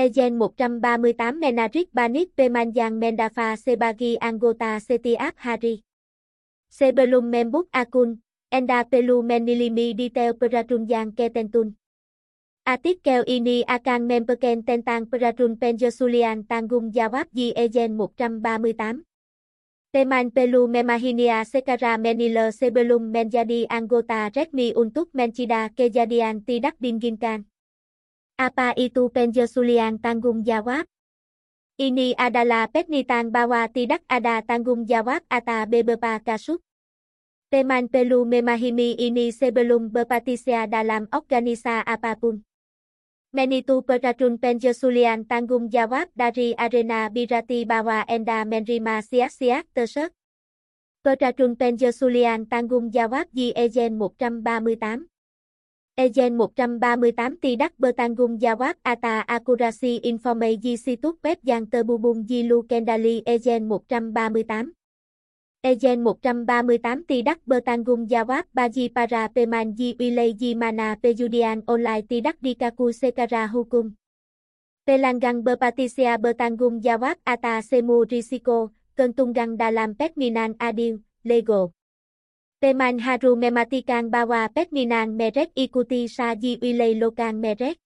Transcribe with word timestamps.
Ejen 0.00 0.40
138 0.40 0.80
Menarik 1.36 1.92
Banit 1.92 2.32
Pemanjang 2.32 2.96
Mendafa 2.96 3.52
Sebagi 3.52 4.16
Angota 4.16 4.80
Setiap 4.80 5.36
Hari. 5.36 5.84
Sebelum 6.72 7.28
membuk 7.28 7.68
akun, 7.68 8.24
Enda 8.48 8.88
Pelu 8.88 9.20
Menilimi 9.20 9.92
Detail 9.92 10.32
Peratunjang 10.40 11.12
Ketentun. 11.12 11.76
Atik 12.64 13.04
keo 13.04 13.28
ini 13.28 13.60
akan 13.68 14.08
memperken 14.08 14.64
tentang 14.64 15.04
peratun 15.04 15.60
penjesulian 15.60 16.48
tanggung 16.48 16.88
jawab 16.96 17.28
di 17.28 17.52
Ejen 17.52 17.92
138. 17.92 19.04
Teman 19.92 20.32
Pelu 20.32 20.64
Memahinia 20.64 21.44
Sekara 21.44 22.00
Menila 22.00 22.48
sebelum 22.56 23.12
menjadi 23.12 23.68
Angota 23.68 24.32
Redmi 24.32 24.72
untuk 24.72 25.12
mencida 25.12 25.68
kejadian 25.76 26.40
tidak 26.40 26.80
Dinginkan 26.80 27.49
Apa 28.40 28.72
itu 28.72 29.12
penjesulian 29.12 30.00
tanggung 30.00 30.40
jawab? 30.40 30.88
Ini 31.76 32.16
adalah 32.16 32.72
pernyataan 32.72 33.28
bahwa 33.28 33.68
tidak 33.68 34.00
ada 34.08 34.40
tanggung 34.40 34.88
jawab 34.88 35.20
Ata 35.28 35.68
beberapa 35.68 36.16
kasus. 36.24 36.56
Teman 37.52 37.92
Pelu 37.92 38.24
memahimi 38.24 38.96
ini 38.96 39.28
sebelum 39.28 39.92
berpartisia 39.92 40.64
dalam 40.64 41.04
organisasi 41.12 41.84
apapun. 41.84 42.40
Menitu 43.36 43.84
Peratun 43.84 44.40
Penjesulian 44.40 45.28
tanggung 45.28 45.68
jawab 45.68 46.08
dari 46.16 46.56
Arena 46.56 47.12
Birati 47.12 47.68
Bawa 47.68 48.08
Enda 48.08 48.48
Menrima 48.48 49.04
Siak 49.04 49.36
Siak 49.36 49.68
Tersek. 49.76 50.16
Peratun 51.04 51.60
Penjesulian 51.60 52.48
tanggung 52.48 52.88
jawab 52.88 53.28
di 53.36 53.52
Ejen 53.52 54.00
138. 54.00 55.19
Egen 56.00 56.40
138 56.40 57.44
tidak 57.44 57.76
bertanggung 57.76 58.40
jawab 58.40 58.72
Ata 58.80 59.20
akurasi 59.28 60.00
informasi 60.00 60.80
situs 60.80 61.20
web 61.20 61.36
yang 61.44 61.68
terbubung 61.68 62.24
di 62.24 62.40
Lu 62.40 62.64
Kendali 62.64 63.20
Egen 63.28 63.68
138. 63.68 64.72
Egen 65.60 65.98
138 66.00 67.04
tidak 67.04 67.44
bertanggung 67.44 68.08
jawab 68.08 68.48
bagi 68.56 68.88
para 68.88 69.28
pemain 69.28 69.76
di 69.76 69.92
wilayah 70.00 70.56
mana 70.56 70.96
pejudian 70.96 71.68
online 71.68 72.08
tidak 72.08 72.40
dikaku 72.40 72.96
secara 72.96 73.44
hukum. 73.52 73.92
Pelanggan 74.88 75.44
berpartisia 75.44 76.16
bertanggung 76.16 76.80
jawab 76.80 77.20
Ata 77.28 77.60
Semu 77.60 78.08
risiko, 78.08 78.72
keuntungan 78.96 79.60
dalam 79.60 79.92
permainan 79.92 80.56
adil, 80.56 81.04
Lego 81.28 81.76
Peman 82.60 83.00
haru 83.00 83.40
mematikan 83.40 84.12
bahwa 84.12 84.44
Petminan 84.52 85.16
merek 85.16 85.48
ikuti 85.56 86.12
saji 86.12 86.60
wilayah 86.60 87.08
Lokan 87.08 87.40
merek. 87.40 87.80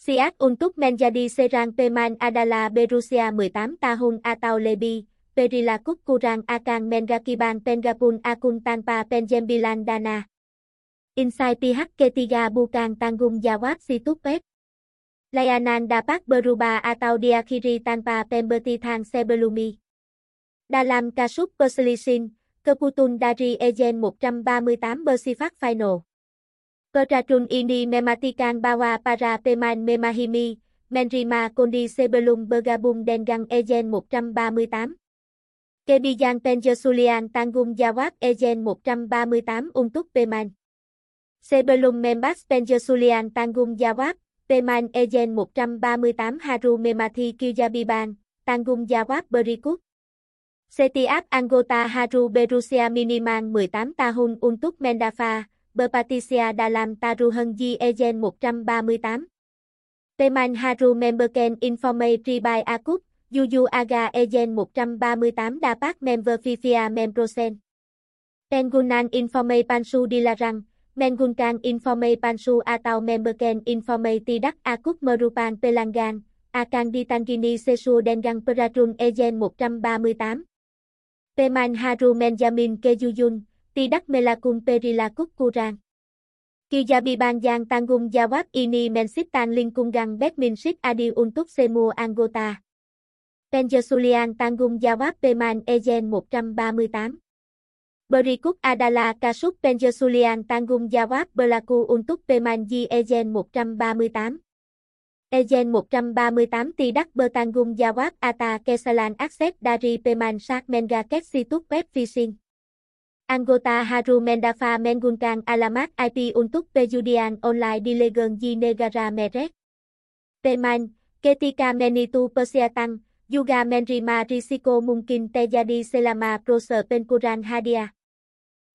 Siak 0.00 0.40
untuk 0.40 0.80
menjadi 0.80 1.28
serang 1.28 1.76
Peman 1.76 2.16
Adala 2.16 2.72
berusia 2.72 3.28
18 3.28 3.76
tahun 3.76 4.24
atau 4.24 4.56
lebih, 4.56 5.12
Perilakuk 5.36 6.00
kurang 6.08 6.40
akan 6.48 6.88
mengakiban 6.88 7.60
pengapun 7.60 8.24
akun 8.24 8.64
tanpa 8.64 9.04
penjembilan 9.04 9.84
dana. 9.84 10.24
Insight 11.12 11.60
pihak 11.60 11.92
ketiga 11.92 12.48
bukan 12.48 12.96
tanggung 12.96 13.44
jawab 13.44 13.76
situs 13.76 14.16
web. 14.24 14.40
Layanan 15.36 15.84
dapat 15.84 16.24
berubah 16.24 16.80
atau 16.80 17.20
diakhiri 17.20 17.84
tanpa 17.84 18.24
pemberitaan 18.24 19.04
sebelumnya. 19.04 19.76
Dalam 20.72 21.12
kasus 21.12 21.52
Perselisin 21.60 22.40
Keputun 22.62 23.18
dari 23.18 23.58
ejen 23.58 23.98
138 23.98 25.02
bersifat 25.02 25.50
final. 25.58 26.06
Peraturan 26.94 27.50
ini 27.50 27.90
mematikan 27.90 28.62
bahwa 28.62 29.02
para 29.02 29.42
pemain 29.42 29.74
Memahimi 29.74 30.62
Menrima 30.92 31.48
kondisi 31.50 32.04
sebelum 32.04 32.46
bergabung 32.46 33.02
dengan 33.02 33.50
ejen 33.50 33.90
138. 33.90 34.94
Kebijan 35.88 36.38
Penjesulian 36.38 37.32
tanggung 37.34 37.74
jawab 37.74 38.14
Ejen 38.22 38.62
138 38.62 39.74
untuk 39.74 40.14
Peman. 40.14 40.54
Sebelum 41.42 41.98
membahas 41.98 42.46
Penjesulian 42.46 43.34
tanggung 43.34 43.74
jawab, 43.74 44.14
Peman 44.46 44.92
Ejen 44.94 45.34
138 45.34 46.38
Haru 46.44 46.78
Memati 46.78 47.34
Kijabiban, 47.34 48.22
tanggung 48.46 48.86
jawab 48.86 49.26
berikut. 49.32 49.82
Setiap 50.72 51.28
Angota 51.28 51.84
Haru 51.84 52.32
berusia 52.32 52.88
Miniman 52.88 53.52
18 53.52 53.92
tahun 53.92 54.40
untuk 54.40 54.80
Mendafa, 54.80 55.52
Berpatisia 55.76 56.56
dalam 56.56 56.96
taruhan 56.96 57.52
Ji 57.52 57.76
Ejen 57.76 58.16
138. 58.24 59.28
Teman 60.16 60.56
Haru 60.56 60.96
memberken 60.96 61.60
Informe 61.60 62.16
Tribai 62.16 62.64
akut, 62.64 63.04
Yuyu 63.28 63.68
Aga 63.68 64.08
Ejen 64.16 64.56
138 64.56 65.60
Dapak 65.60 66.00
Member 66.00 66.40
Fifia 66.40 66.88
Memprosen. 66.88 67.60
Tengunan 68.48 69.12
Informe 69.12 69.68
Pansu 69.68 70.08
Dilarang, 70.08 70.64
Mengunkan 70.96 71.60
Informe 71.68 72.16
Pansu 72.16 72.64
atau 72.64 73.04
Memberken 73.04 73.60
Informe 73.68 74.24
Tidak 74.24 74.56
Akut 74.64 74.96
Merupan 75.04 75.60
Pelanggan, 75.60 76.24
akan 76.56 76.96
ditangini 76.96 77.60
sesu 77.60 78.00
Dengang 78.00 78.40
peraturan 78.40 78.96
Ejen 78.96 79.36
138. 79.36 80.48
Peman 81.32 81.72
Haru 81.80 82.12
Menjamin 82.12 82.76
Keyuyun, 82.76 83.48
tidak 83.72 84.04
Melakum 84.04 84.60
perilaku 84.60 85.32
kurang. 85.32 85.80
Kijabiban 86.68 87.40
Banjang 87.40 87.64
Tangung 87.64 88.12
jawab 88.12 88.52
ini 88.52 88.92
menciptakan 88.92 89.56
lingkungan 89.56 90.20
badminton 90.20 90.76
Adi 90.84 91.08
untuk 91.16 91.48
semua 91.48 91.96
anggota. 91.96 92.60
Penjesulian 93.48 94.36
Tangung 94.36 94.76
jawab 94.76 95.16
Peman 95.24 95.64
Ejen 95.64 96.12
138. 96.12 97.16
Berikut 98.12 98.60
adalah 98.60 99.16
kasus 99.16 99.56
penjesulian 99.56 100.44
Tangung 100.44 100.92
jawab 100.92 101.32
Belaku 101.32 101.88
untuk 101.88 102.28
Peman 102.28 102.68
Ji 102.68 102.92
Ejen 102.92 103.32
138. 103.32 104.51
Ejen 105.32 105.72
138 105.72 106.76
tidak 106.76 107.08
bertanggung 107.16 107.72
jawab 107.72 108.12
Ata 108.20 108.60
Kesalan 108.60 109.16
akses 109.16 109.56
dari 109.64 109.96
Peman 109.96 110.36
saat 110.36 110.68
mengaket 110.68 111.24
situs 111.24 111.64
web 111.72 111.88
phishing. 111.88 112.36
Angota 113.32 113.80
Haru 113.80 114.20
Mendafa 114.20 114.76
Mengunkan 114.76 115.40
alamat 115.48 115.88
IP 115.96 116.36
untuk 116.36 116.68
pejudian 116.76 117.40
online 117.40 117.80
Dilegan 117.80 118.36
di 118.36 118.60
negara 118.60 119.08
merek. 119.08 119.56
Peman, 120.44 121.00
ketika 121.24 121.72
menitu 121.72 122.28
persiatan, 122.28 123.00
Yuga 123.24 123.64
Menrima 123.64 124.28
risiko 124.28 124.84
mungkin 124.84 125.32
Tejadi 125.32 125.80
selama 125.80 126.44
proses 126.44 126.84
penkuran 126.84 127.48
Hadia 127.48 127.96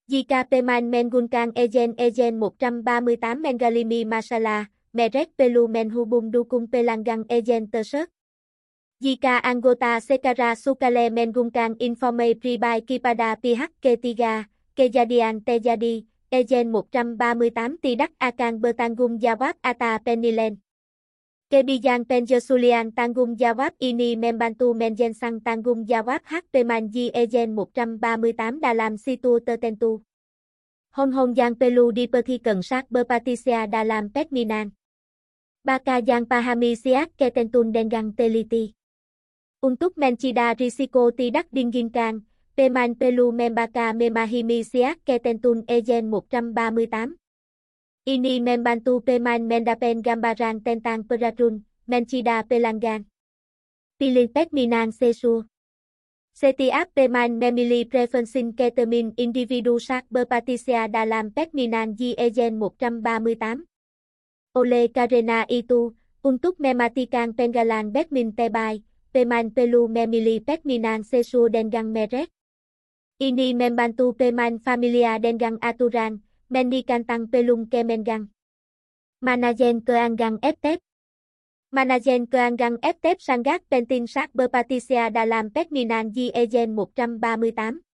Jika 0.09 0.49
peman 0.49 0.89
Mengunkan 0.89 1.53
ejen-ejen 1.53 2.41
138 2.41 2.81
mengalimi 3.45 4.09
masalah, 4.09 4.73
meret 4.97 5.29
pelu 5.37 5.69
menhubum 5.69 6.33
dukung 6.33 6.65
pelanggan 6.65 7.29
ejen 7.29 7.69
tersebut. 7.69 8.09
Jika 8.97 9.37
anggota 9.45 10.01
Sekara 10.01 10.57
sukale 10.57 11.13
Mengungkang 11.13 11.77
informasi 11.77 12.33
Pribai 12.33 12.81
kepada 12.81 13.37
pihak 13.37 13.69
ketiga, 13.77 14.49
kejadian 14.73 15.45
terjadi, 15.45 16.09
ejen 16.33 16.73
138 16.73 17.77
tidak 17.77 18.09
akan 18.17 18.57
bertanggung 18.57 19.21
jawab 19.21 19.53
atas 19.61 20.01
penilaian. 20.01 20.57
Kebijakan 21.47 22.09
penjesulian 22.09 22.91
tanggung 22.91 23.39
jawab 23.39 23.71
ini 23.79 24.19
membantu 24.19 24.75
menjensang 24.75 25.39
tanggung 25.39 25.87
jawab 25.87 26.19
HP 26.25 26.67
Manji 26.67 27.07
Ejen 27.13 27.55
138 27.55 28.59
dalam 28.59 28.99
situ 28.99 29.39
tertentu. 29.45 30.03
Hon 30.97 31.13
hon 31.13 31.37
yang 31.37 31.53
perlu 31.53 31.93
diperhatikan 31.93 32.65
saat 32.65 32.89
berpartisia 32.89 33.69
dalam 33.69 34.09
Petminan. 34.09 34.76
Baka 35.65 36.03
yang 36.03 36.29
pahami 36.29 36.77
Siak 36.77 37.15
ketentun 37.17 37.73
Dengang 37.73 38.13
teliti. 38.13 38.77
Untuk 39.57 39.97
Menchida 39.97 40.53
risiko 40.53 41.09
tidak 41.09 41.49
diinginkan, 41.49 42.29
peman 42.53 42.93
Pelu 42.93 43.33
membaka 43.33 43.93
Memahimi 43.93 44.61
Siak 44.61 45.01
ketentun 45.01 45.65
Ejen 45.65 46.13
138. 46.13 47.17
Ini 48.07 48.39
membantu 48.39 49.03
Peman 49.03 49.51
Mendapen 49.51 49.99
gambaran 49.99 50.63
tentang 50.63 51.03
peraturan, 51.03 51.67
Menchida 51.89 52.45
pelanggan. 52.47 53.09
Pilih 53.99 54.29
Minang 54.55 54.93
Sesua. 54.93 55.43
Setiap 56.37 56.93
Peman 56.93 57.41
Memili 57.41 57.89
preferensi 57.89 58.45
Ketamin 58.53 59.17
individu 59.17 59.81
saat 59.81 60.05
berpartisia 60.07 60.85
dalam 60.85 61.33
Minang 61.51 61.97
G 61.97 62.13
Ejen 62.13 62.61
138. 62.61 63.76
Ole 64.57 64.89
karena 64.89 65.45
itu, 65.45 65.93
untuk 66.25 66.57
mematikan 66.57 67.37
penggalan 67.37 67.93
Bekmin 67.93 68.33
terbaik, 68.33 68.81
pemain 69.13 69.53
pelu 69.53 69.85
memilih 69.85 70.41
Pekminan 70.41 71.05
sesu 71.05 71.45
dengan 71.45 71.93
Meret. 71.93 72.33
Ini 73.21 73.53
membantu 73.53 74.17
pemain 74.17 74.57
Familia 74.57 75.21
dengan 75.21 75.61
aturan, 75.61 76.25
Mendy 76.49 76.81
Cantang 76.81 77.29
Pelung 77.29 77.69
Kemengang. 77.69 78.33
Managen 79.21 79.85
Keanggang 79.85 80.41
FF. 80.41 80.81
Managen 81.67 82.25
Keangang 82.25 82.79
Ftep 82.79 83.19
Sangat 83.19 83.59
Pentin 83.67 84.07
Sak 84.07 84.31
Berpatisia 84.31 85.11
Dalam 85.11 85.51
Pekminan 85.51 86.15
Di 86.15 86.31
Ejen 86.31 86.71
138 86.73 87.86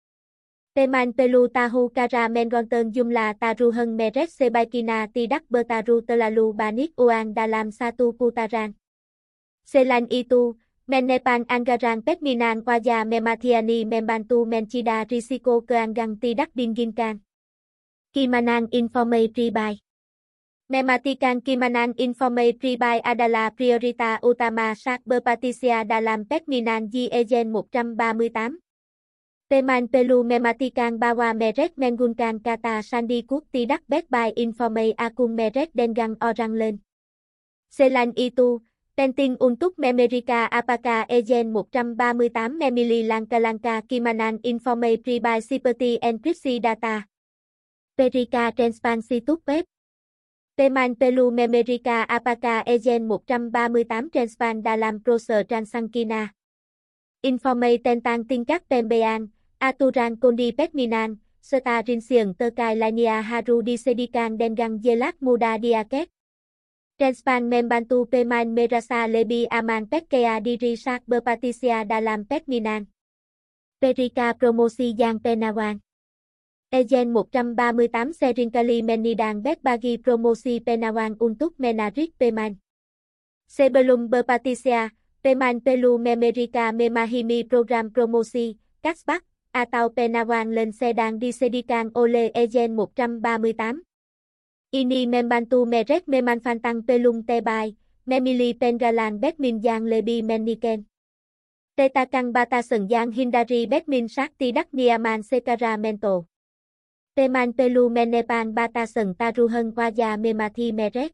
Teman 0.72 1.12
Pelu 1.12 1.52
Tahu 1.52 1.92
Kara 1.92 2.32
Mengonten 2.32 2.96
Jumla 2.96 3.36
Taruhân 3.36 3.92
Meret 3.92 4.32
Sebaikina 4.32 5.04
Tidak 5.12 5.44
Bertaru 5.52 6.00
Telalu 6.00 6.56
Banit 6.56 6.96
Uang 6.96 7.36
Dalam 7.36 7.76
Satu 7.76 8.16
Putaran. 8.16 8.80
Selan 9.68 10.08
Itu, 10.08 10.56
Menepan 10.88 11.44
Anggaran 11.52 12.08
Pekminan 12.08 12.64
Waja 12.64 13.04
Mematiani 13.04 13.84
Membantu 13.84 14.48
Menchida 14.48 15.04
Risiko 15.04 15.60
Keangang 15.68 16.16
Tidak 16.16 16.48
Dinginkan 16.56 17.20
Kimanan 18.16 18.72
Informe 18.72 19.28
Pribai. 19.28 19.84
Mematikan 20.72 21.44
Kimanan 21.44 22.00
Informe 22.00 22.56
Pribai 22.56 23.04
Adala 23.04 23.52
Priorita 23.52 24.24
Utama 24.24 24.72
Sak 24.72 25.04
Berpatisia 25.04 25.84
Dalam 25.84 26.24
Pekminan 26.24 26.88
Di 26.88 27.12
Ejen 27.12 27.52
138 27.52 28.71
Teman 29.52 29.92
Pelu 29.92 30.24
Mematikan 30.24 30.96
Bawa 30.96 31.36
Meret 31.36 31.76
Mengunkan 31.76 32.40
Kata 32.40 32.80
Sandi 32.80 33.28
Kut 33.28 33.44
Tidak 33.52 33.84
Bekbai 33.84 34.32
Informe 34.40 34.96
Akun 34.96 35.36
Meret 35.36 35.76
Dengang 35.76 36.16
Orang 36.24 36.56
Lên. 36.56 36.80
Selan 37.68 38.16
Itu 38.16 38.64
Tenting 38.96 39.36
Untuk 39.44 39.76
Memerica 39.76 40.48
Apaka 40.48 41.04
Ejen 41.12 41.52
138 41.52 42.00
Memili 42.48 43.04
Lanka 43.04 43.44
Lanka 43.44 43.84
Kimanan 43.84 44.40
Informe 44.48 44.96
Pribai 45.04 45.44
Sipeti 45.44 46.00
Encrypsi 46.00 46.64
Data. 46.64 47.12
Perica 48.00 48.56
Transparency 48.56 49.20
Web 49.20 49.68
Teman 50.56 50.96
Pelu 50.96 51.28
Memerica 51.28 52.08
Apaka 52.08 52.64
Ejen 52.64 53.04
138 53.04 53.52
Transpan 54.16 54.64
Dalam 54.64 55.04
Proser 55.04 55.44
Transankina. 55.44 56.32
Informe 57.20 57.84
Tentang 57.84 58.24
Tingkat 58.24 58.64
Pembean 58.72 59.41
Aturan 59.62 60.18
Kondi 60.18 60.58
Pekminan 60.58 61.22
Seta 61.38 61.86
Rinsian 61.86 62.34
Terkai 62.34 62.82
Lania 62.82 63.22
Haru 63.22 63.62
Disedikan 63.62 64.34
Dengang 64.34 64.82
Jelak 64.82 65.22
Muda 65.22 65.62
Diaket 65.62 66.10
Transpan 66.98 67.46
Membantu 67.46 68.10
Pemain 68.10 68.50
Merasa 68.50 69.06
Lebi 69.06 69.46
Aman 69.54 69.86
Pekkea 69.86 70.42
Diri 70.42 70.74
Sak 70.82 71.06
Berpatisia 71.06 71.86
Dalam 71.86 72.26
Pekminan. 72.26 72.90
Perika 73.78 74.34
Promosi 74.34 74.98
Yang 74.98 75.30
Penawan 75.30 75.86
Ejen 76.74 77.14
138 77.14 78.18
Serinkali 78.18 78.82
Menidan 78.82 79.46
Bekbagi 79.46 80.02
Promosi 80.02 80.58
Penawan 80.58 81.14
Untuk 81.22 81.54
Menarik 81.62 82.18
Peman 82.18 82.58
Sebelum 83.46 84.10
Berpatisia, 84.10 84.90
Peman 85.22 85.62
Pelu 85.62 86.02
Memerika 86.02 86.74
Memahimi 86.74 87.46
Program 87.46 87.94
Promosi, 87.94 88.58
Kasbak, 88.82 89.22
Atau 89.52 89.92
Penawan 89.92 90.56
lên 90.56 90.72
xe 90.72 90.94
đang 90.94 91.20
đi 91.20 91.32
Sedikan 91.32 91.92
Ole 91.94 92.32
Ejen 92.32 92.76
138 92.76 93.84
Ini 94.72 95.04
membantu 95.12 95.68
merek 95.68 96.08
memanfaatkan 96.08 96.88
pelung 96.88 97.28
tebai, 97.28 97.76
memili 98.08 98.56
pengalan 98.56 99.20
Bekmin 99.20 99.60
Giang 99.60 99.84
lebih 99.84 100.24
meniken. 100.24 100.88
Tetakan 101.76 102.32
batasan 102.32 102.88
yang 102.88 103.12
hindari 103.12 103.68
Bekmin 103.68 104.08
sakti 104.08 104.56
dak 104.56 104.72
niaman 104.72 105.20
mento. 105.80 106.32
Teman 107.12 107.52
pelu 107.52 107.92
menepan 107.92 108.56
batasan 108.56 109.20
taruhan 109.20 109.76
wajah 109.76 110.16
memati 110.16 110.72
merek. 110.72 111.12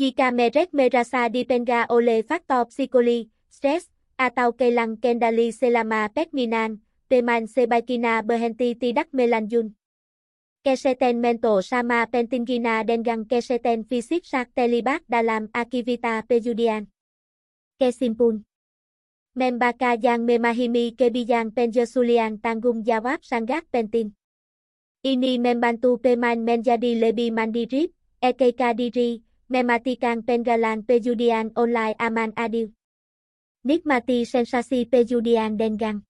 Jika 0.00 0.32
merek 0.32 0.72
merasa 0.72 1.28
dipenga 1.28 1.92
Ole 1.92 2.24
faktor 2.24 2.72
psikoli, 2.72 3.28
stress, 3.52 3.92
atau 4.16 4.56
kelang 4.56 4.96
kendali 4.96 5.52
selama 5.52 6.08
pekminan, 6.08 6.83
teman 7.06 7.44
Sebaikina 7.50 8.24
berhenti 8.24 8.74
tidak 8.74 9.12
melanjut. 9.12 9.72
Keseten 10.64 11.20
mento 11.20 11.60
sama 11.60 12.08
pentingina 12.08 12.80
Dengang 12.88 13.28
keseten 13.28 13.84
fisik 13.84 14.24
sak 14.24 14.56
terlibat 14.56 15.04
dalam 15.04 15.52
Akivita 15.52 16.24
pejudian. 16.24 16.88
Kesimpun. 17.76 18.48
Membaka 19.36 19.98
yang 20.00 20.24
Memahimi 20.24 20.96
kebijakan 20.96 21.52
penjesulian 21.52 22.40
tanggung 22.40 22.80
jawab 22.80 23.20
sangat 23.20 23.68
penting. 23.68 24.16
Ini 25.04 25.36
membantu 25.36 26.00
Peman 26.00 26.48
menjadi 26.48 26.96
lebih 26.96 27.36
mandiri, 27.36 27.92
EKK 28.24 28.72
diri, 28.72 29.20
mematikan 29.52 30.24
penggalan 30.24 30.80
pejudian 30.80 31.52
online 31.60 31.92
aman 32.00 32.32
adil. 32.40 32.72
Nikmati 33.68 34.24
sensasi 34.24 34.88
pejudian 34.88 35.60
dengan 35.60 36.08